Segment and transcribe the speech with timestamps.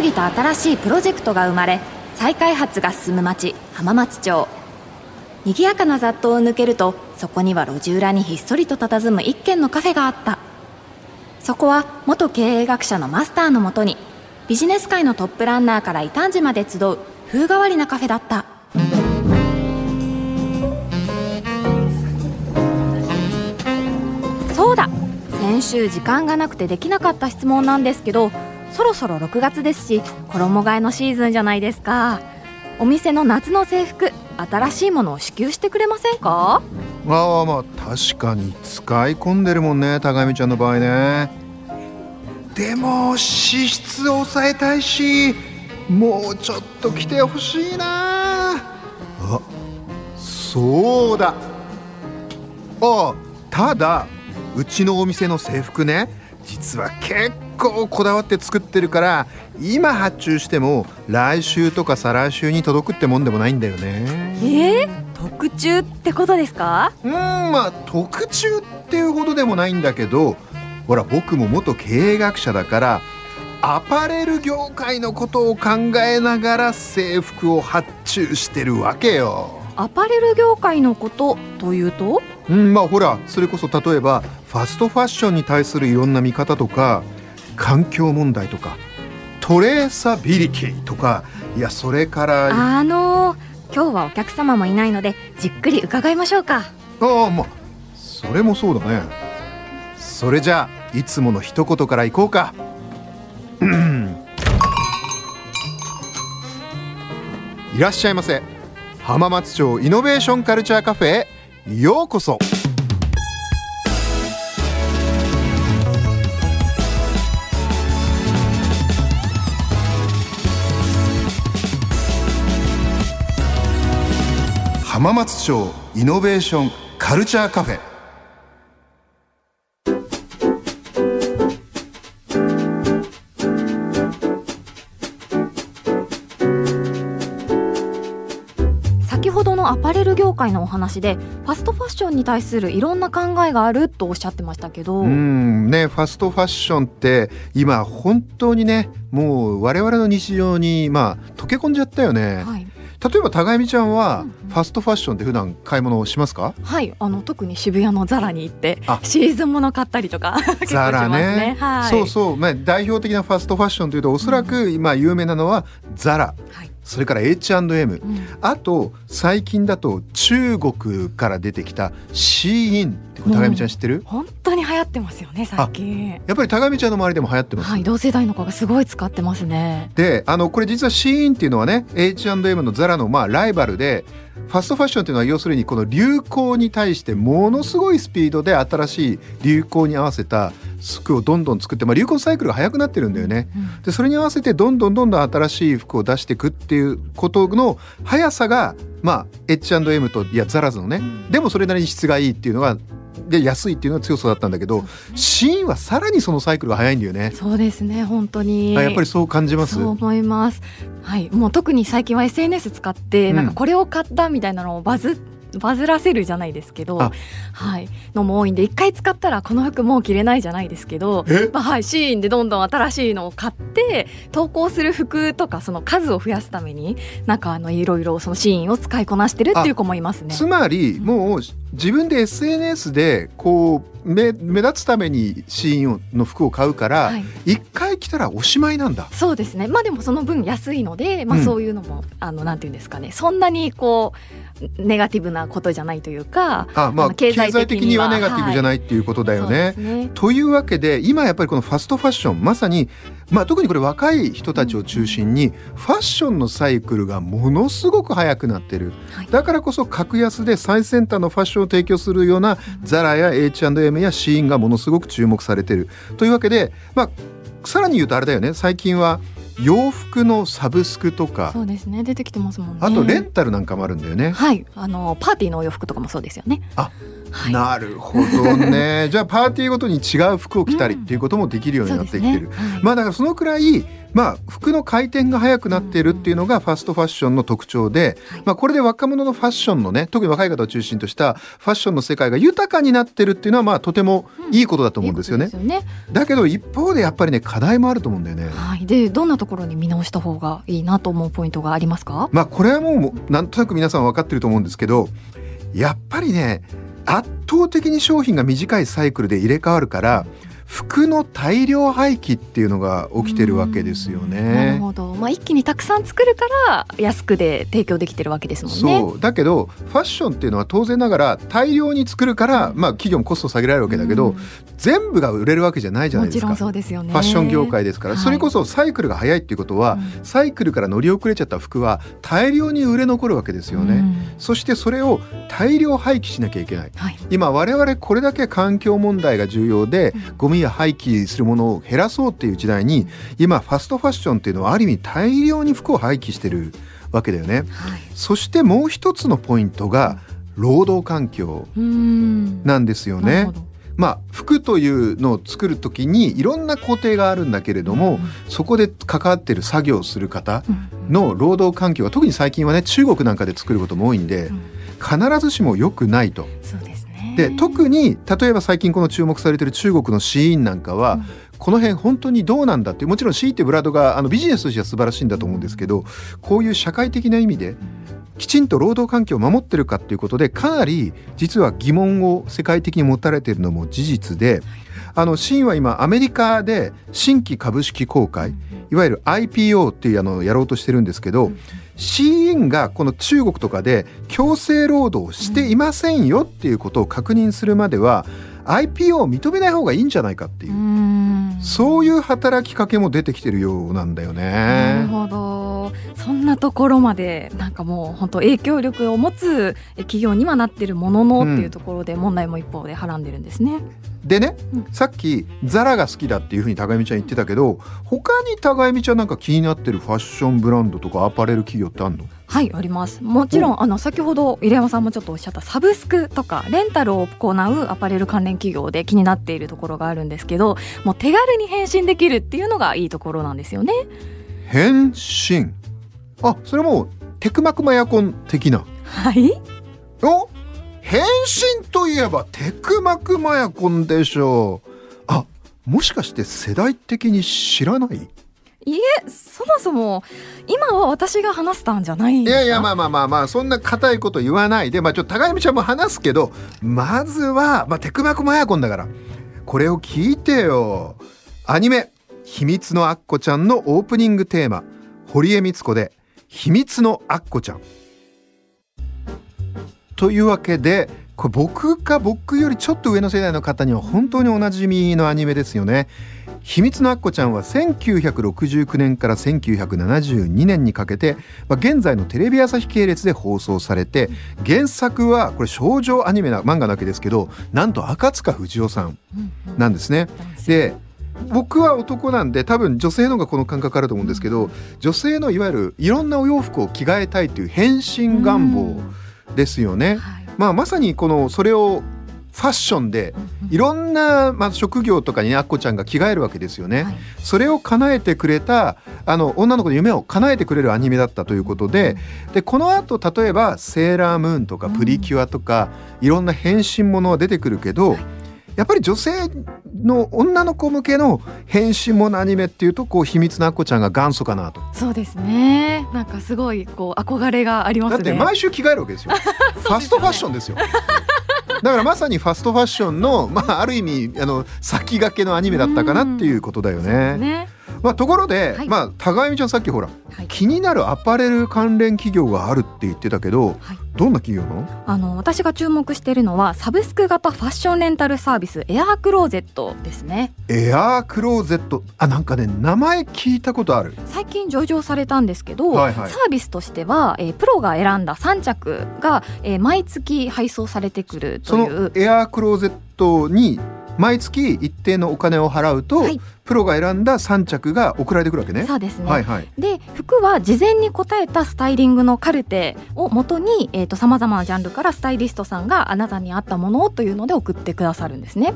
[0.00, 1.80] 々と新しいプロジェクトが生まれ
[2.14, 4.48] 再開発が進む町浜松町。
[5.44, 10.38] 賑やかな雑踏を抜けるとそこには路地裏にひっそりと佇む一軒のカフェがあった。
[11.40, 13.98] そこは元経営学者のマスターのもとに
[14.48, 16.98] ビジネス界のトップランナーから異端児まで集う
[17.30, 18.46] 風変わりなカフェだった。
[24.54, 24.88] そうだ
[25.40, 28.30] 先週時間がなくてできなかった質問なんですけど
[28.74, 32.20] そろそろ6月ですし衣替えのシーズンじゃないですか。
[32.80, 36.60] お店の夏の制服新しいものを支給してくれませんか？
[37.08, 41.30] ああまあ確かに使い込んでるもんね高見ちゃんの場合ね。
[42.54, 45.34] でも脂質を抑えたいし
[45.88, 48.56] もうちょっと来てほしいな。
[48.56, 49.40] あ
[50.16, 51.32] そうだ。
[52.80, 53.14] あ
[53.50, 54.06] ただ
[54.56, 56.08] うちのお店の制服ね
[56.44, 59.26] 実は結構こだわって作ってるから
[59.60, 64.04] 今発注しても来週とか再来週に届くってもんでもないんだよね。
[64.42, 64.86] え？
[64.86, 66.92] ー、特注ってことですか？
[67.04, 70.36] うんまあ特注っていうほどでもないんだけど
[70.86, 73.00] ほら僕も元経営学者だから
[73.62, 75.70] アパレル業界のことを考
[76.04, 79.60] えながら制服を発注してるわけよ。
[79.76, 82.22] アパレル業界のことというと？
[82.50, 87.02] うんまあほらそれこそ例えばファストファッションに対するいろんな見方とか
[87.56, 88.76] 環境問題とか
[89.40, 91.24] トレーサビリティとか
[91.56, 96.64] いやそれからあのー、今日はお客様もいないのでじっくり伺いましょうか。
[97.00, 97.46] ああまあ
[97.94, 99.02] それもそうだね。
[99.98, 102.54] それじゃあいつもの一言からいこうか。
[107.76, 108.42] いらっしゃいませ。
[109.02, 111.26] 浜松町イノベーションカルチャーカフェ
[111.66, 112.38] へようこそ
[125.04, 127.78] 浜松町イノベーションカルチャーカフェ。
[139.06, 145.00] 先ほどのアパレル業界のお話でファストファッションに対するいろんな考えがあるとおっしゃってましたけど。
[145.02, 152.66] うんねファストファッションって今本当にねもう我々の日常にまあ溶け込んじゃったよね、はい、
[153.04, 154.48] 例えば高見ちゃんはうんうん。
[154.48, 156.54] ファストファッションって普段買い物をしますか？
[156.62, 159.00] はい、あの特に渋谷のザラに行ってあ。
[159.02, 161.56] シーズンもの買ったりとかザラね。
[161.58, 165.64] はい、そうそう、まあ、代表的なファストファッションというとおそらく今有名なのは
[165.94, 166.34] ザラ。
[166.50, 168.00] はいそれから H&M うん。
[168.40, 176.10] あと最近だと中国から出てきたシーインって高見ちゃん知ってる、本当に流行ってますよね最近。
[176.10, 179.90] やっぱり高見ちゃんの周りでも流行ってます、はい、同世代の子がすごい使ってますね。
[179.94, 184.04] であのこれ実はシーインっていうのはね H&M のザラのまあライバルで
[184.48, 190.52] ファストファッションっていうのは要するにこの流行に対してものすごいスピードで新しい流行に合わせた
[190.82, 193.48] 服をどんどん作って、まあ、流行サイクルが速くなってるんだよね。
[193.56, 193.82] うん。
[193.82, 201.30] でそれに合わせてどんどんどんどん新しい服を出していくっていうことの速さがまあ H&M といやザラズのね、うん。
[201.30, 202.76] でもそれなりに質がいいっていうのが
[203.28, 207.32] で安いっていうのが強さだったんだけどシーンはさらにそのサイクルが速いんだよね。
[207.34, 208.76] そうですね本当に。
[208.76, 210.62] あやっぱりそう感じますそう思います。
[211.02, 215.20] はい、もう特に最近は SNS 使って、うんなんかこれを買ったみたいなのをバズ
[215.58, 217.12] バズらせるじゃないですけど、あ
[217.52, 221.48] はい、のも多いんで一回使ったらこの服もう着れないじゃないですけど、え？
[221.52, 226.96] まあはい、シーンでどんどん新しいのを買って投稿する服とかその数を増やすために
[227.26, 230.34] なんかあのいろいろそのシーンを使いこなしてるっていう子もいますね。
[230.34, 231.40] つまりもう
[231.74, 237.24] 自分で SNS でこう目目立つためにシーンの服を買うからはい。
[237.46, 239.08] 一、回着たらおしまいなんだ。
[239.12, 239.66] そうですね。
[239.66, 241.44] まあでもその分安いので、まあ、うん。
[241.44, 243.12] そういうのも、あのなんていうんですかね。
[243.12, 244.12] そんなにこ
[244.78, 249.74] うネガティブなことじゃないというかあまあ経経済済的にはネガティブじゃないっていうことだよね。
[249.76, 250.10] ね。
[250.14, 252.88] というわけで今やっぱりこのファストファッションまさに、
[253.30, 258.92] まあ、特にこれ若い人たちを中心にファッションのサイクルがものすごく速くなってる。
[259.12, 259.26] はい。
[259.26, 265.88] だからこそ格安で最先端のファッションを提供するようなザラや H&M やシーンがものすごく注目されてる。
[266.16, 267.10] というわけで、まあ、
[267.64, 268.54] さらに言うとあれだよね。
[268.54, 269.20] 最近は
[269.62, 272.02] 洋服のサブスクとかそうですね。
[272.02, 272.78] 出てきてますもんね。
[272.80, 274.30] あとレンタルなんかもあるんだよね。
[274.30, 274.66] はい。
[274.74, 276.60] あのパーティーのお洋服とかもそうですよね。
[276.76, 276.90] あ
[277.34, 277.52] はい。
[277.52, 279.08] なるほどね。
[279.12, 282.48] じゃあパーティーごとに違う服を着たりっていうこともできるようになってきてる。
[282.48, 282.54] ね。
[282.54, 282.82] はい。
[282.82, 295.46] まあだからそのくらいまあ服の回転が速くなっているっていうのがファストファッションの特徴で、まあこれで若者のファッションのね特に若い方を中心としたファッションの世界が豊かになってるっていうのはまあとてもいいことだと思うんですよね。
[295.46, 295.86] いいことですよね。
[296.12, 298.48] だけど一方でやっぱりね課題もあると思うんだよね。
[298.54, 302.28] はい、でどんなところに見直した方がいいなと思うポイントがありますか？
[302.30, 305.08] まあこれはもうなんとなく皆さん分かってると思うんですけど
[305.74, 306.62] やっぱりね
[307.06, 310.26] 圧倒的に商品が短いサイクルで入れ替わるから
[310.74, 314.78] 服の大量廃棄っていうのが起きてるわけですよなるね。
[314.80, 318.98] ほど、まあ、一気にたくさん作るから安くで提供できてるわけですもんね。
[318.98, 324.36] そうだけどファッションっていうのは当然ながら大量に作るから、まあ、企業もコストを下げられるわけだけど、うん
[324.76, 327.12] 全部が売れるわけじゃないじゃないですかもちろんそうですよね。
[327.12, 333.94] ファッション業界ですから、はいそれこそサイクルが早いっていうことは、うんサイクルから乗り遅れちゃった服は大量に売れ残るわけですよね。
[333.94, 336.90] うんそしてそれを大量廃棄しなきゃいけない。
[336.94, 343.06] はい、今我々これだけ環境問題が重要でうんゴミや廃棄するものを減らそうっていう時代に
[343.38, 346.72] 今ファストファッションっていうのはある意味大量に服を廃棄してる
[347.12, 347.58] わけだよね。
[347.70, 350.18] はい、そしてもう一つのポイントが
[350.56, 353.48] 労働環境なんですよね。
[353.96, 358.18] まあ服というのを作る時にいろんな工程があるんだけれども、
[358.48, 364.60] そこで関わってる作業をする方うんの労働環境が特に最近はね中国なんかで作ることも多いんでうん。
[365.04, 366.48] 必ずしも良くないと。
[366.62, 366.93] そうですね。
[367.36, 371.24] で特に例えば最近この注目されてる中国のシーンなんかは、うん。
[371.58, 376.04] この辺本当にどうなんだってもちろんシーってブランドがあのビジネスとしては素晴らしいんだと思うんですけど
[376.42, 377.76] こういう社会的な意味で
[378.38, 384.60] きちんと労働環境を守ってるかっていうことでかなり実は疑問を世界的に持たれているのも事実で
[385.14, 388.52] あのシーンは今アメリカで新規株式公開
[388.90, 398.26] いわゆる IPO っていうあのやろうとしてるんですけど、シーンがこの中国とかで強制労働をしていませんよっていうことを確認するまでは
[398.64, 400.72] IPO を認めない方がいいんじゃないかっていう。
[401.62, 404.42] そういう働きかけも出てきてるようなんだよね。
[404.42, 405.73] なるほど
[406.16, 413.80] そんなところまでなんかもう本当影響力を持つ企業にはなってるもののっていうところで問題も一方ではらんでるんですね。
[414.24, 422.24] でね、うんさっきザラが好きだっていうふうに高見ちゃん言ってたけど他に高見ちゃんなんか気になってるファッションブランドとかアパレル企業ってあんの？
[422.46, 433.92] はいありますもちろんあの先ほど入山さんもちょっとおっしゃったサブスクとかレンタルを行うアパレル関連企業で気になっているところがあるんですけどもう手軽に返信できるっていうのがいいところなんですよね。
[434.74, 435.72] 変身。
[436.42, 438.84] あそれもうテクマクマヤコン的な。
[439.04, 439.52] はい。
[440.20, 440.48] お？
[441.00, 444.90] 変身といえばテクマクマヤコンでしょう。
[445.28, 445.44] あ
[445.86, 448.16] もしかして世代的に知らない？
[448.86, 450.24] いえそもそも
[450.66, 452.60] 今は私が話すターンじゃないんいですか？
[452.62, 454.90] やいやまあまあまあまあそんな硬いこと言わない。
[454.90, 456.50] でまあちょっと高見ちゃんも話すけど
[456.82, 459.06] まずは、まあ、テクマクマヤコンだから
[459.66, 461.14] これを聞いてよ。
[461.64, 462.10] アニメ
[462.54, 464.84] 「秘密のアッコちゃん」のオープニングテーマ
[465.26, 466.12] 堀江光子で
[466.46, 467.80] 「秘密のアッコちゃん」
[470.14, 476.06] というわけでこれ僕か僕よりちょっと上の世代の方には本当におなじみのアニメですよね。
[476.60, 481.36] 秘密のアッコちゃんは1969年から1972年にかけて、
[481.68, 484.30] まあ、現在のテレビ朝日系列で放送されて
[484.64, 489.18] 原作はこれ少女アニメな漫画なわけですけどなんと赤塚不二夫さん
[489.76, 490.28] なんですね。
[490.66, 490.94] で
[491.48, 494.70] 僕は男なんで多分女性の方がこの感覚あると思うんですけど
[495.00, 499.00] 女性のいわゆるいろんなお洋服を着替えたいという変身願望
[499.56, 500.16] ですよね。
[500.16, 500.44] はい。
[500.56, 502.02] まあ、まさにこのそれを
[502.52, 503.34] ファッションで
[503.68, 507.02] いろんな、まあ、職業とかにねアッコちゃんが着替えるわけですよね。
[507.02, 507.16] はい。
[507.40, 512.16] それを叶えてくれたあの女の子の夢を叶えてくれるアニメだったということで
[512.52, 515.88] でこのあと例えば「セーラームーン」とか「プリキュア」とか、
[516.20, 518.16] いろんな変身ものは出てくるけど、
[518.76, 519.30] やっぱり女性
[520.02, 524.80] の女の子向けの変身ものアニメっていうとこう秘密のアッコちゃんが元祖かなと。
[524.92, 529.34] そうですねなんかすごいこう憧れがありますねだって毎週着替えるわけですよ。
[529.82, 530.76] ファストファッションですよ。
[531.82, 537.36] だからまさにファストファッションの、まあ、ある意味あの先駆けのアニメだったかなっていうことだよね。
[537.36, 537.68] ね
[538.04, 538.88] まあ、ところで、はい。
[538.88, 540.46] まあ、高見ちゃんさっきほらはい。
[540.46, 543.98] 気になるアパレル関連企業があるって言ってたけどはい。
[544.14, 544.88] どんな企業なの？
[545.06, 550.52] あの私が注目しているのはサブスク型ファッションレンタルサービスエアークローゼットですね。
[550.68, 552.04] エアークローゼット。
[552.18, 554.14] あなんかね名前聞いたことある。
[554.26, 556.30] 最近上場されたんですけど、はいはい。
[556.30, 562.02] サービスとしては、えープロが選んだ3着が、えー毎月配送されてくるそという。
[562.02, 563.80] のエアークローゼットに
[564.18, 568.84] 毎月一定のお金を払うと、はいプロが選んだ3着が送られてくるわけね。
[568.86, 569.68] そうですね、はいはい。
[569.78, 578.74] で服は事前に答えたスタイリングのカルテをもとにさまざまなジャンルからスタイリストさんがあなたに合ったものをというので送ってくださるんですね。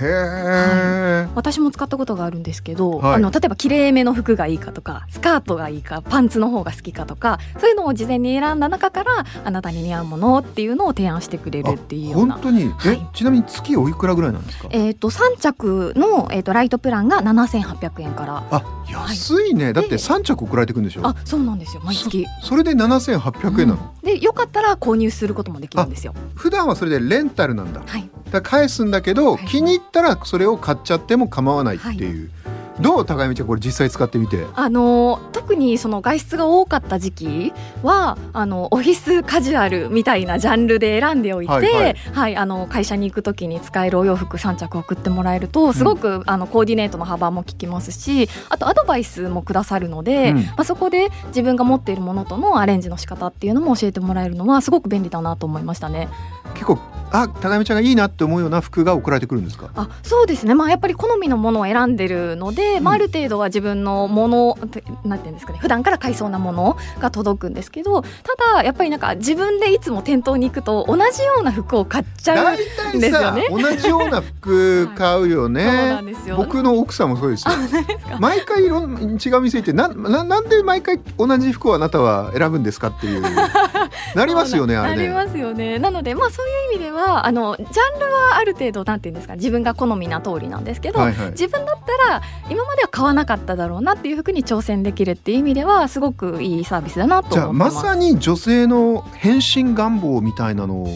[0.00, 3.14] へえ、私も使ったことがあるんですけど、はい。
[3.16, 12.34] あの例えばきれいめの服がいいかとかスカートがいいかパンツの方が好きかとかそういうのを事前に選んだ中からあなたに似合うものっていうのを提案してくれるっていうような。
[12.34, 12.94] 本当に、はい。
[12.94, 14.68] えちなみに月おいくらぐらいなんですか？
[14.70, 18.44] えー、と3着の、えー、とライトプランが7800円から。
[18.50, 21.06] あ安いね、だってで3着送られてくるんでしょ？
[21.06, 21.82] あそうなんですよ。
[21.84, 22.26] 毎月。
[22.42, 26.14] それで7800円なの、でよかったら購入することもできるんですよ。
[26.34, 27.82] 普段はそれでレンタルなんだ。
[27.86, 28.08] はい。
[28.30, 29.46] だ返すんだけど、はい。
[29.46, 32.30] 気に入ったらそれを買っちゃっても構わないっていう、
[32.80, 34.46] どう高見ちゃんこれ実際使ってみて？
[34.54, 37.52] あの特にその外出が多かった時期
[37.82, 41.90] はあのオフィスカジュアルみたいなジャンルで選んでおいて、ははい。
[41.92, 50.36] いはいあの会社に行く時に使えるお洋服3着送ってもらえるとすごく、あのコーディネートの幅も効きますしあとアドバイスもくださるので、うん。
[50.38, 56.08] まあ、そこで自分が持っているものとのアレンジの仕方っていうのも教えてもらえるのはすごく便利だなと思いましたね。
[56.54, 56.78] 結構
[57.14, 59.68] あ高見ちゃんがいいなって思うような服が送られてくるんですか？
[59.74, 65.58] あそうですね、まあ、やっぱり好みのものを選んでるので、まあ、ある程度は自分のものてなんていうんですかね。
[65.58, 68.08] 普段から買いそうなものが届くんですけどた
[68.56, 73.46] だやっぱりなんか自分でいつも店頭に行くと同じような服を買っちゃう大体さ、ですよね。
[73.50, 76.36] 同じような服買うよね、そうなんですよ。
[76.38, 77.54] 僕の奥さんもそうですよ。
[78.20, 83.22] 毎回いろん違う店行ってなななんで毎回同じ服をあなたは選ぶんですかっていう。
[84.16, 84.96] なりますよねあれね。
[84.96, 85.78] なりますよね。
[85.78, 97.84] なのでまあそういう意味ではあのジャンルはある程度なんていうんですか自分が好みな通りなんですけど、はいはい自分だったら今までは買わなかっただろうなっていう服に挑戦できるっていう意味ではすごくいいサービスだなとじゃあ思ってます。
[97.84, 100.88] まさに女性の変身願望みたいなのを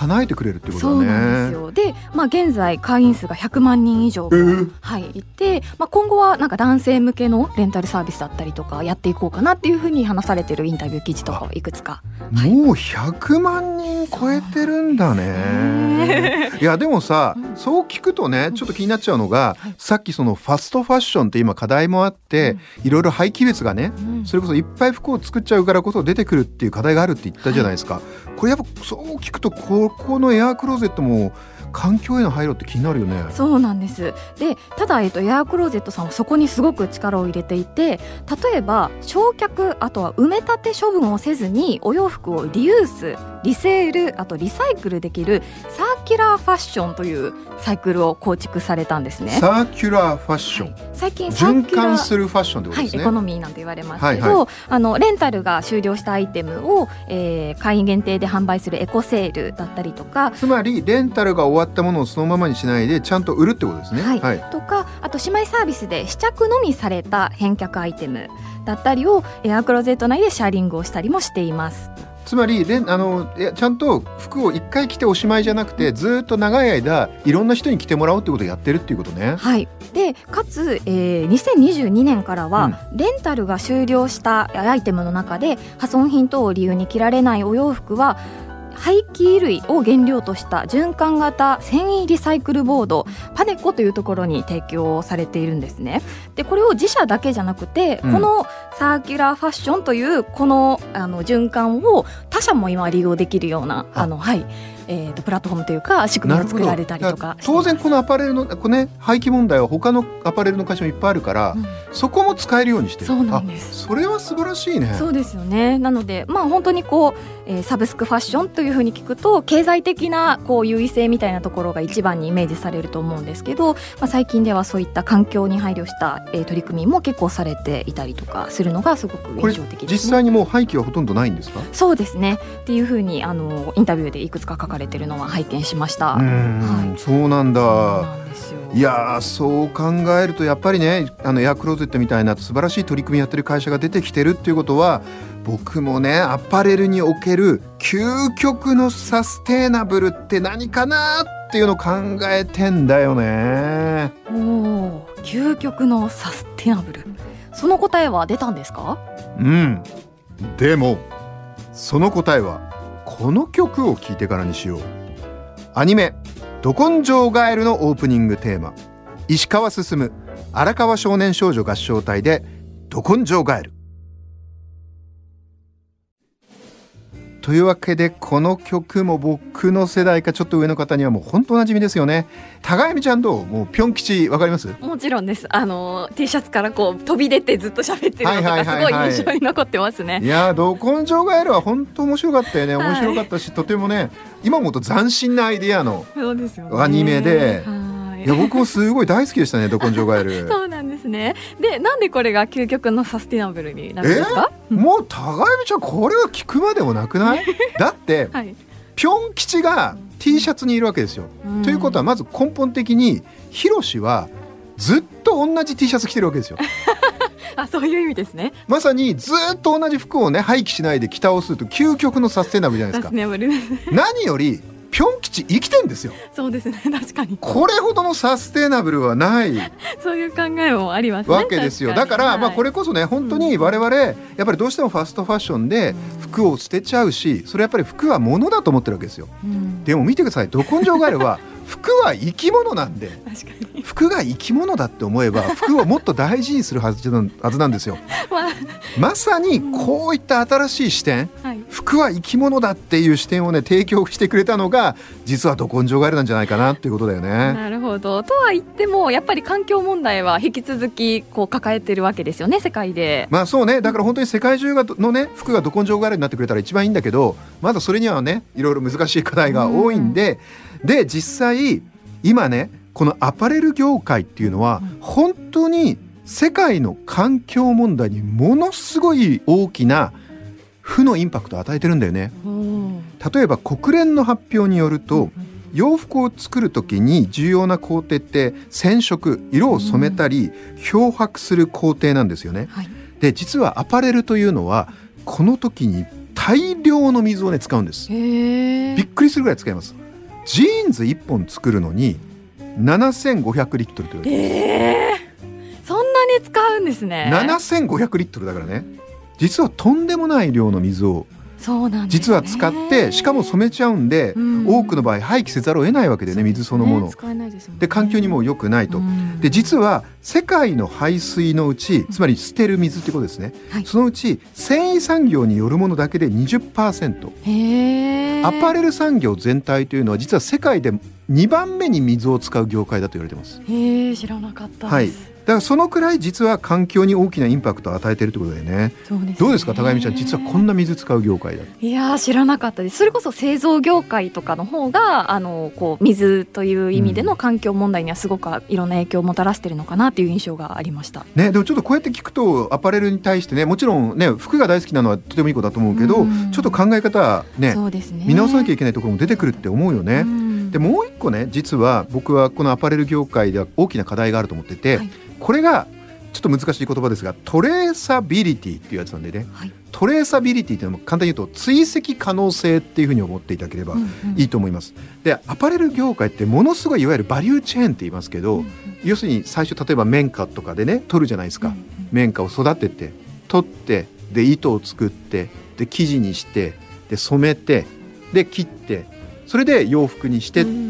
[0.00, 0.96] 叶えてくれるってことだね。
[0.96, 1.72] そうなんですよ。
[1.72, 4.70] で、まあ、現在会員数が100万人以上えー。
[4.80, 12.02] はい、いて、まあ、今後はなんか男性向けのレンタルサービスだったりとかやっていこうかなっていうふうに話されてるインタビュー記事とかをいくつか。
[12.34, 12.50] はい。
[12.50, 16.50] もう100万人超えてるんだね。
[16.60, 19.74] いやでもさ、うんそう聞くとねちょっと気になっちゃうのが、はい。
[19.76, 24.24] さっきそのファストファッションって今課題もあって、いろいろ廃棄物がねうん。
[24.24, 28.00] それこそいっぱい服を作っちゃうからこそ出てくるっていう課題があるって言ったじゃないですか、
[28.36, 31.32] これやっぱそう聞くとここのエアークローゼットも
[31.72, 33.24] 環境への配慮って気になるよね。
[33.30, 38.00] そうなんですでただ、えっと、エアークローゼットさんはそこにすごく力を入れていて
[38.42, 49.30] 例えば焼却あとは埋め立て処分をせずにお洋服をリユースリセールあとリサイクルできるサーキュラーファッションというサイクルを構築されたんですね。
[49.30, 53.02] サーキュラーファッション、はい最近循環するファッションってことはい、ですね。
[53.02, 64.02] エコノミーなんて言われますけど、はいはあのレンタルが終了したアイテムを、えー会員限定で販売するエコセールだったりとかつまりレンタルが終わったものをそのままにしないでちゃんと売るってことですね。
[64.02, 68.28] はいはい、とかあと姉妹サービスで試着のみされた返却アイテム
[68.64, 72.09] だったりをエアクローゼット内でシェアリングをしたりもしています。
[72.30, 79.34] つまりあのちゃんと服を一回着ておしまいじゃなくてずーっと長い間いろんな人に着てもらおうってことをやってるっていうことね。
[79.34, 88.16] はい、でかつ、えー2022年からは、レンタルが終了したアイテムの中で破損品等を理由に着られないお洋服は
[88.80, 96.00] 廃棄衣類を原料とした循環型繊維リサイクルボードパネコというところに提供されているんですね。
[96.34, 98.12] でこれを自社だけじゃなくて、うん。
[98.14, 98.46] この
[98.78, 104.02] サーキュラーファッションというこのあの循環を他社も今利用できるようなあ。
[104.02, 104.46] あの、はい
[104.92, 113.06] えー、とプラットフォームというか仕組みを作られたりとか当然このアパレルのこれね廃棄問題は他のアパレルの会社もいっぱいあるから、うんそこも使えるようにしてる。
[113.08, 114.94] そうなんですあそれは素晴らしいね。
[114.96, 117.14] そうですよねなのでまあ本当にこう、
[117.46, 131.60] えーサブスクファッションというふうに聞くと経済的なこう優位性みたいなところが一番にイメージされると思うんですけど、まあ、最近ではそういった環境に配慮した、えー取り組みも結構されていたりとかするのがすごく印象的です、ね、実際にもう廃棄はほとんどないんですか？
[131.72, 136.14] そうですねっていうふうにあのインタビューでいくつか書かれてるのは拝見しました。
[136.14, 138.16] うーん、はいそうなんだ。
[138.72, 145.02] いやーそう考えるとやっぱりねあのエアクローゼットみたいな素晴らしい取り組みやってる会社が出てきてるっていうことは
[145.44, 151.90] 僕もねアパレルにおける究極のサステイナブルって何かなっていうのを考
[152.30, 154.12] えてんだよね。
[154.28, 157.04] おー究極のサステナブル
[157.52, 158.98] その答えは出たんですか？
[159.36, 159.82] うん
[160.58, 160.96] でも
[161.72, 162.69] その答えは
[163.18, 164.80] この曲を聴いてからにしよう。
[165.74, 166.14] アニメ
[166.62, 168.72] 「ど根性ガエル」のオープニングテーマ。
[169.28, 169.98] 石川進
[170.52, 172.44] 荒川少年少女合唱隊で
[172.88, 173.72] 「ど根性ガエル」
[177.40, 182.26] というわけでこの曲も僕の世代かちょっと上の方にはもう本当おなじみですよね。
[182.62, 183.46] 高山ちゃんどう？
[183.46, 184.68] もうぴょん吉わかります？
[184.80, 185.46] もちろんです。
[185.48, 192.76] あの T シャツからこう飛び出てずっと喋ってるのとかすごい印象に残ってますね、いやど根性ガエルは本当面白かったよね。
[192.76, 194.10] 面白かったし、はい、とてもね
[194.44, 196.06] 今思うと斬新なアイディアの
[196.78, 197.89] アニメで。
[198.24, 200.48] いや僕もすごい大好きでしたね、 ど根性ガエル。
[200.48, 201.34] そうなんですね。
[201.60, 204.50] で、なんでこれが究極のサステナブルになるんですか？
[204.70, 207.44] もう高山ちゃんこれは聞くまでもなくない？
[207.78, 208.54] だって、はい、
[208.96, 211.24] ぴょん吉が T シャツにいるわけですよ。
[211.62, 214.28] ということはまず根本的にヒロシは
[214.76, 216.58] ずっと同じ T シャツ着てるわけですよ。
[217.56, 223.10] あそういう意味ですねまさにずっと同じ服をね廃棄しないで着倒すと究極のサステナブルじゃないですか
[223.92, 224.60] 何より
[224.90, 226.12] ぴょん吉生きてんですよ。
[226.34, 226.80] そうですね。
[226.90, 227.38] 確かに。
[227.40, 229.72] これほどのサステナブルはない。
[230.02, 231.94] そういう考えもあります、ね、わけですよ。
[231.94, 240.48] だから、はい、まあこれこそね本当に我々やっぱりどうしてもファストファッションで服を捨てちゃうしそれやっぱり服は物だと思ってるわけですよ、うん、でも見てください。
[240.48, 241.38] ど根性ガエルは
[241.70, 243.12] 服は生き物なんで
[243.84, 247.96] 服が生き物だって思えば 服をもっと大事にするはずはずなんですよ、
[248.28, 248.50] まあ、
[248.98, 257.28] まさにこういった新しい視点、はい、服は生き物だっていう視点をね提供してくれたのが実はど根性ガエルなんじゃないかなっていうことだよね。
[257.28, 258.22] なるほど。
[258.24, 263.28] とは言ってもやっぱり環境問題は引き続きこう抱えてるわけですよね世界で。
[263.30, 263.80] まあそうね。
[263.80, 270.32] だから本当に世界中がのね服がど根性ガエルになってくれたら一番いいんだけどまだそれにはねいろいろ難しい課題が多いんで、
[270.64, 271.82] うんで実際
[272.22, 280.12] 今ねこのアパレル業界っていうのは本当に世界の環境問題にものすごい大きな
[280.80, 282.32] 負のインパクトを与えてるんだよね。
[283.34, 285.30] 例えば国連の発表によると、
[285.72, 292.68] 洋服を作る時に重要な工程って染色色を染めたり漂白する工程なんですよね。
[292.70, 292.88] はい、
[293.20, 294.92] で実はアパレルというのは
[295.24, 298.08] この時に大量の水をね使うんです。
[298.10, 299.94] びっくりするぐらい使います。
[300.46, 302.18] ジーンズ1本作るのに
[302.78, 307.30] 7500リットルというえー、そんなに使うんですね。
[307.32, 308.84] 7500リットルだからね。
[309.38, 311.26] 実はとんでもない量の水を
[312.08, 317.10] 実は使ってしかも染めちゃうんで、うん、多くの場合廃棄せざるを得ないわけでね水そのもの。
[317.10, 317.16] で、
[317.80, 318.98] ね、環境にも良くないと。
[318.98, 330.92] うん、で実は世界の排水のうちつまり捨てる水ってことですね、はい、そのうち繊維産業によるものだけで20%アパレル産業全体というのは実は世界で
[331.30, 333.60] 2番目に水を使う業界だと言われてます。
[333.68, 335.10] へ知らなかったはい。
[335.39, 339.74] だからそのくらい実は環境に大きなインパクトを与えているということでね、ね、どうですか？
[339.74, 342.98] 高見ちゃん実はこんな水使う業界だいや知らなかったです。
[342.98, 358.24] それこそ製造業界とかの方があのこう水という意味での環境問題にはすごくいろんな影響をもたらしているのかなという印象がありました、ね、でもちょっとこうやって聞くとアパレルに対してねもちろんね服が大好きなのはとてもいいことだと思うけど、ちょっと考え方ねね。
[358.26, 360.24] 見直さなきゃいけないところも出てくるって思うよね。
[360.70, 365.10] でもう一個ね実は僕はこのアパレル業界では大きな課題があると思ってて、はい、
[365.40, 365.86] これが
[366.32, 373.96] ちょっと難しい言葉ですがトレーサビリティっていうやつなんでね、はい、トレーサビリティっていうのも簡単に言うと追跡可能性っていうふうに思っていただければ
[374.36, 374.94] いいと思います。
[374.96, 378.72] うんうん、でアパレル業界ってものすごいいわゆるバリューチェーンって言いますけど、うんうん、
[379.04, 383.12] 要するに最初例えば綿花とかでね取るじゃないですか、うんうん、綿花を育てて
[383.48, 386.74] 取ってで糸を作ってで生地にして
[387.08, 387.86] で染めて
[388.32, 389.06] で切って
[389.46, 390.89] それで洋服にして、うん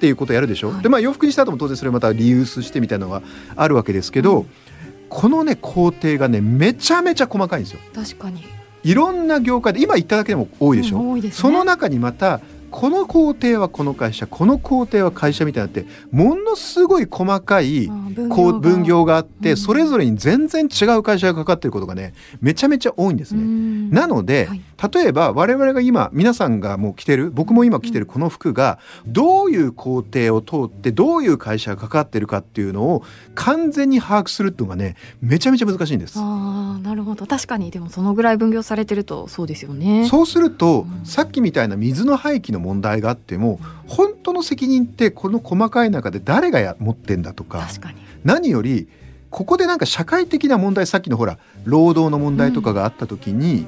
[0.00, 3.20] っていうことをやるでしょ、はい、でまあ洋服にした後も当然それまたリユースしてみたいなのが
[3.54, 4.46] あるわけですけど、うん、
[5.10, 7.80] このね工程がねめちゃめちゃ細かいんですよ。
[7.94, 8.42] 確かに。
[8.82, 19.10] いろんな業界で今言っただけでも多いでしょ、うんね、その中にまたこの工程はこの会社この工程は会社みたいになってものすごい細かい分業が。
[19.10, 23.42] あって、それぞれに全然違う会社がかかってることがねめちゃめちゃ多いんですね。
[23.90, 24.48] なので、
[24.92, 33.02] 例えば我々が今皆さんがもう着てる僕も今着てるこの服がどういう工程を通ってどういう会社がかかってるかっていうのを
[33.34, 36.14] 完全に把握するっていうのがねめちゃめちゃ難しいんです。
[36.18, 37.26] あなるほど。
[37.26, 40.06] 確かにでもそのぐらい分業されてるとそうですよね。
[40.08, 47.68] そうすると、うん、さっきみたいな水の廃棄の問題があっても本当の責任ってこの細かい中で誰がや持ってんだとか
[48.24, 48.88] 何より
[49.30, 53.66] ここでなんか社会的な問題さっきのほら労働の問題とかがあった時に、うん、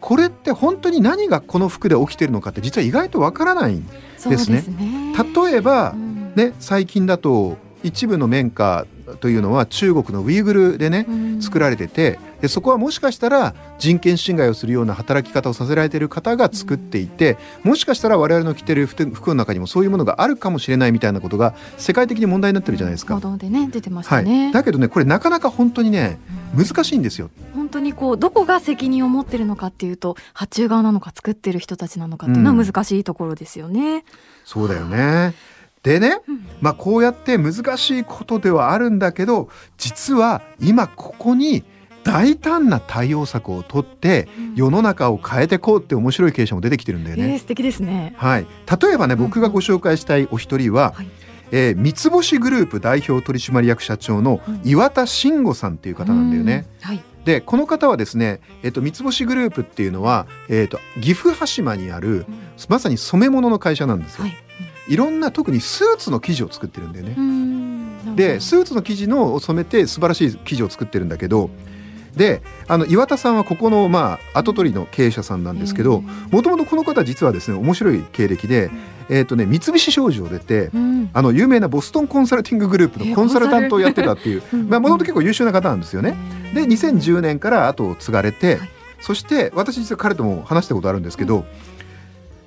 [0.00, 4.38] これって本当に何がこの服で起きてるのかって実は意外とわからないんですね。
[4.38, 5.14] すね。
[5.34, 8.86] 例えば、うん、ね最近だと一部の綿花
[9.20, 11.06] というのは中国のウイグルでね、
[11.40, 12.18] 作られててで
[12.48, 23.14] そこはもしかしたら人権侵害をするような働き方をさせられている方が作っていて、もしかしたら我々の着てる服服の中にもそういうものがあるかもしれないみたいなことが世界的に問題になってるじゃないですか。
[23.14, 26.18] 報道でね出てましたね、はい、だけどねこれなかなか本当にね
[26.56, 27.30] 難しいんですよ。
[27.54, 34.04] 本当にこうどこが責任を持ってるのかっていうと発注側なのか作ってる人たちなのかっていうのは難しいところですよね。
[34.44, 35.34] そうだよね。
[35.82, 36.20] でね、
[36.60, 41.64] まあこうやって難しいことではあるんだけど実は今ここに
[42.06, 47.32] 大胆な対応策を取って世の中を変えていこうって面白い経営者も出てきてるんだよね。
[47.32, 48.14] えー、素敵ですね。
[48.16, 48.46] はい。
[48.80, 51.08] 例えばね僕がご紹介したいお一人は、はい
[51.50, 56.66] えー、三つ星グループ代表取締役社長の岩田慎吾さんっていう方なんだよね。
[56.80, 62.26] はい、でこの方はですね、えっと、三つ星グループっていうのは、えっと、岐阜羽島にある、
[62.68, 64.24] まさに染め物の会社なんですよ。
[64.24, 64.34] はい、
[64.88, 67.16] いろんな特にスーツの生地を作ってるんだよね。
[68.14, 71.50] でスーツの生地のを染めて素晴らしい生地を作ってるんだけど
[72.16, 78.70] であの岩田さんはここの、まあ、跡取りの経営者さんなんですけどもともとこの方実はですね面白い経歴で、
[79.10, 86.16] えーとね、三菱商事を出て、うん、あの有名なボストンコンサルティンググループのコンサルタントをやってたっていうもともと結構優秀な方なんですよね。
[86.54, 88.68] で2010年から後を継がれて、はい、
[89.00, 91.75] そして私実は彼とも話したことあるんですけど、うん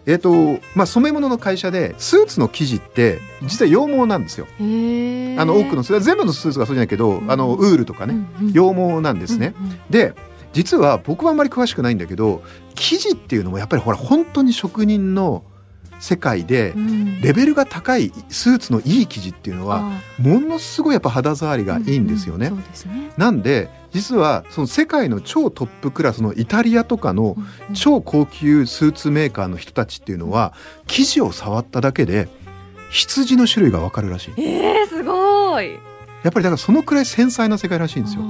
[0.09, 4.47] えーとまあ、染め物の会社でスーツの生地って実は羊毛なんですよ。
[4.49, 9.53] あの多くの全部のスーツがそうじゃないけど、うん、あのウールとかね、うんうん、羊毛なんですね。
[9.55, 10.15] うんうん、で
[10.51, 12.41] 実は僕はあんまり詳しくないんだけど
[12.73, 15.43] 生地っていうのもやっぱりほら本当に職人の
[15.99, 16.73] 世界で
[17.21, 22.51] レベルが高いスーツのいい生地っていうのはものすごいやっぱ肌触りがいいんですよね。
[23.15, 27.35] なんで実はその世界の超トップクラスのイタリアとかの
[27.73, 30.53] 超高級スーツメーカーの人たちっていうのは
[30.87, 32.27] 生地を触っただけで
[32.91, 34.41] 羊の種類がわかるらしい。
[34.41, 35.73] えー、すごい
[36.23, 38.23] やっぱりだからそのくらい繊細な世界らしいんですよ。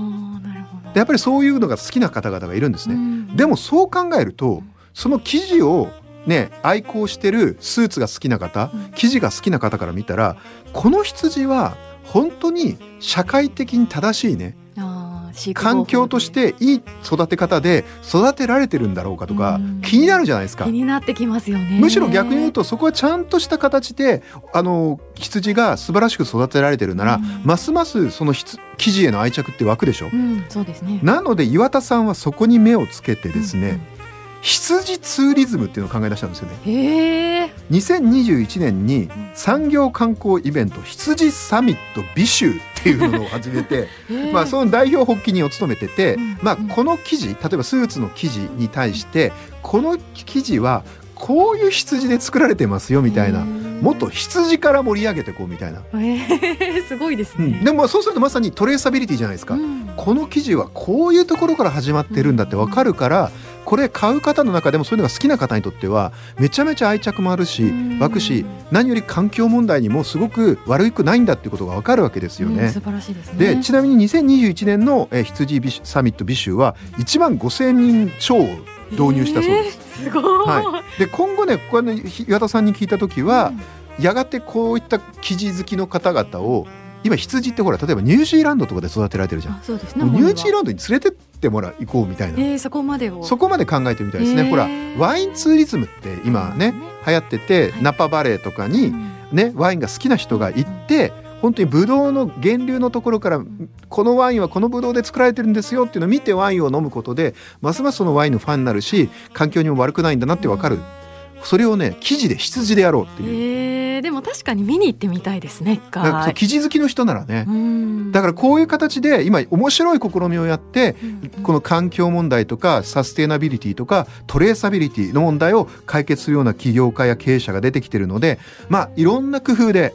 [0.94, 2.96] でやっぱりそういうのが好きな方々がいるんですね。
[3.36, 5.90] でもそう考えるとその生地を
[6.26, 10.38] ね、愛好してるスーツが好きな方、生地が好きな方から見たら
[10.74, 14.56] この羊は本当に社会的に正しいね
[15.54, 20.66] 環境としていい育て方で育てられてるんだろうかとか気になるじゃないですか。
[20.66, 21.80] 気になってきますよね。
[21.80, 24.24] むしろ逆に言うとそこはちゃんとした形で
[24.54, 31.00] あの羊が素晴らしく育てられてるなら、うん、ますますその生地への愛着って湧くでしょ、うん、そうですね。
[31.04, 33.82] なので岩田さんはそこに目をつけてですね、うんうん
[34.42, 36.56] 羊ツーリズムっていうのを考え出したんですよね。
[36.66, 43.88] へ2021年に産業観光イベント羊サミット美州っていうのを始めて、
[44.34, 50.84] まあその代表発起人を務めてて、まあこの記事例えばスーツの記事に対してこの記事は
[51.16, 53.46] こういう羊で作られてますよみたいな。
[53.82, 63.32] もっと羊から盛り上げていこうみたいな、えー、すごいですね、うん、でもそうするとまさにトレーサビリティじゃないですか、うん、この記事はこういうところから始まってるんだって分かるから、
[63.66, 72.70] これ買う方の中でもそういうのが好きな方にとってはめちゃめちゃ愛着もあるし湧くし何より環境問題にもすごく悪くないんだっていうことが分かるわけですよね。
[72.70, 73.56] 素晴らしいですね。
[73.56, 78.48] でちなみに2021年の、えー、羊サミット美州は1万5000人超を
[78.92, 79.80] 導入したそうです。
[80.02, 81.94] えー、すごい、はい、で今後ねこの
[82.28, 83.54] 岩田さんに聞いた時は、
[83.98, 86.66] うん、やがてこういった生地好きの方々を
[87.04, 89.62] 今羊ってほら例えばニュージーランドとかで育てられてるじゃん。
[89.64, 90.04] そうですね。
[90.06, 92.40] ニュージーランドに連れてってもらう行こうみたいな。
[92.40, 93.24] えー、そこまでを。
[93.24, 94.50] そこまで考えてみたいですね。
[94.50, 96.74] ほらワインツーリズムって今ね、
[97.06, 98.94] 流行ってて、ナパバレーとかに
[99.32, 101.14] ね、ワインが好きな人が行って。
[101.42, 103.42] 本当にブドウの源流のところから
[103.88, 110.80] このワインはこのブドウで作られてるんですよっていうのを見てワインを飲むことでますますそのワインのファンになるし環境にも悪くないんだなってわかる
[111.42, 113.89] それをね生地で羊でやろうっていう。
[114.00, 117.46] えー、でも確かに見に行ってみたいですね生地好きの人ならね。
[118.12, 120.96] だからこういう形で今面白い試みをやって、
[121.44, 129.94] この環境問題とかサステナビリティとかトレーサビリティの問題を解決するような起業家や経営者が出てきてるのでまあいろんな工夫で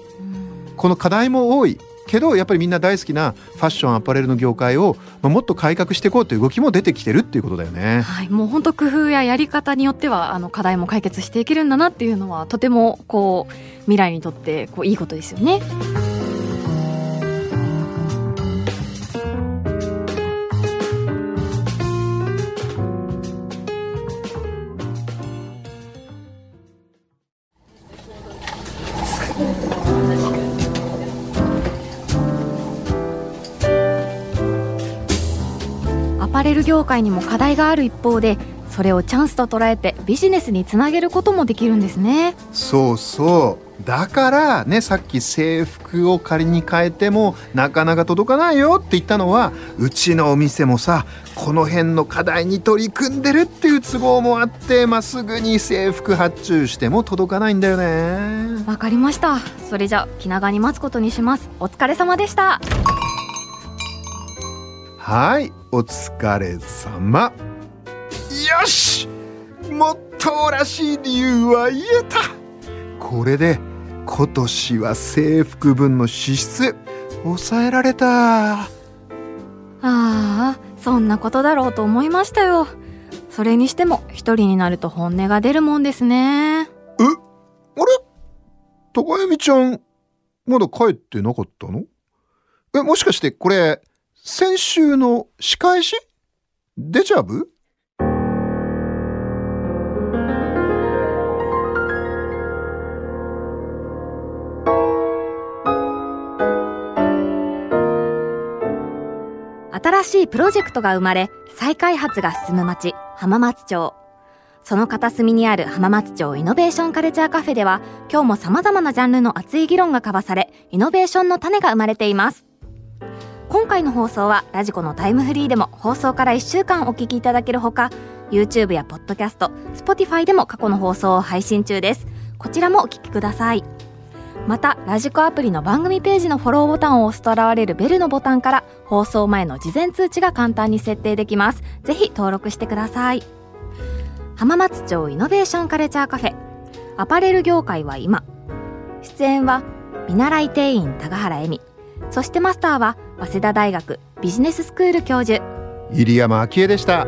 [0.77, 8.03] この課題も多いけどやっぱりみんな大好きなファッションアパレルの業界を、もっと改革していこうという動きも出てきてるっていうことだよね。
[8.03, 15.61] はい、もう本当工夫ややり方によってはあの課題も解決していけるんだなっていうのはとてもこう未来にとってこういいことですよね。
[36.43, 38.39] レル業界にも課題がある一方で
[38.71, 42.35] それをチャンスと捉えてビジネスにつなげることもできるんですね。
[42.53, 43.65] そうそう。
[43.85, 58.65] だからねさっき制服を仮に変えてもなかなか届かないよって言ったのはうちのお店もさこの辺の課題に取り組んでるっていう都合もあってまあ、すぐに制服発注しても届かないんだよね。
[58.67, 59.39] わかりました。
[59.69, 61.51] それじゃ気長に待つことにします。
[61.61, 62.61] お疲れ様でした。
[64.99, 67.33] はいお疲れ様。
[68.61, 69.09] よし!
[69.73, 72.21] もっとらしい理由は言えた。
[73.05, 73.59] これで
[74.07, 76.77] 今年は制服分の支出
[77.25, 78.61] 抑えられた。
[78.61, 78.69] あ
[79.83, 82.69] あそんなことだろうと思いましたよ。
[83.29, 86.61] それにしても一人になると本音が出るもんですね。
[86.61, 86.67] え？
[86.67, 86.69] あ
[87.03, 87.17] れ？
[88.93, 89.81] 高弓ちゃん
[90.47, 91.83] まだ帰ってなかったの？
[92.77, 93.83] えもしかしてこれ
[94.27, 95.95] 先週の仕返し？
[96.79, 97.51] デジャブ？
[109.71, 113.93] 新しいプロジェクトが生まれ、再開発が進む町、浜松町。
[114.63, 122.44] その片隅にある浜松町イノベーションカルチャーカフェでは、今日も様々なジャンルの熱い議論が交わされ、イノベーションの種が生まれています。
[123.55, 127.89] 今回の放送はラジコのタイムフリーでも放送から1週間お聞きいただけるほか、
[128.33, 132.09] YouTube や Podcast、Spotify でも過去の放送を配信中です。
[132.37, 133.63] こちらもお聞きください。
[134.49, 143.23] またラジコアプリの番組ページのフォローボタンを押すと現れるベルのボタンから放送前の事前通知が簡単に設定できますぜひ登録してください
[144.37, 146.35] 浜松町イノベーションカルチャーカフェ
[146.99, 148.23] アパレル業界は今
[149.01, 149.63] 出演は
[150.09, 151.61] 見習い店員高原恵美
[152.11, 155.43] そしてマスターは早稲田大学ビジネススクール教授。
[155.91, 157.07] 入山昭恵でした。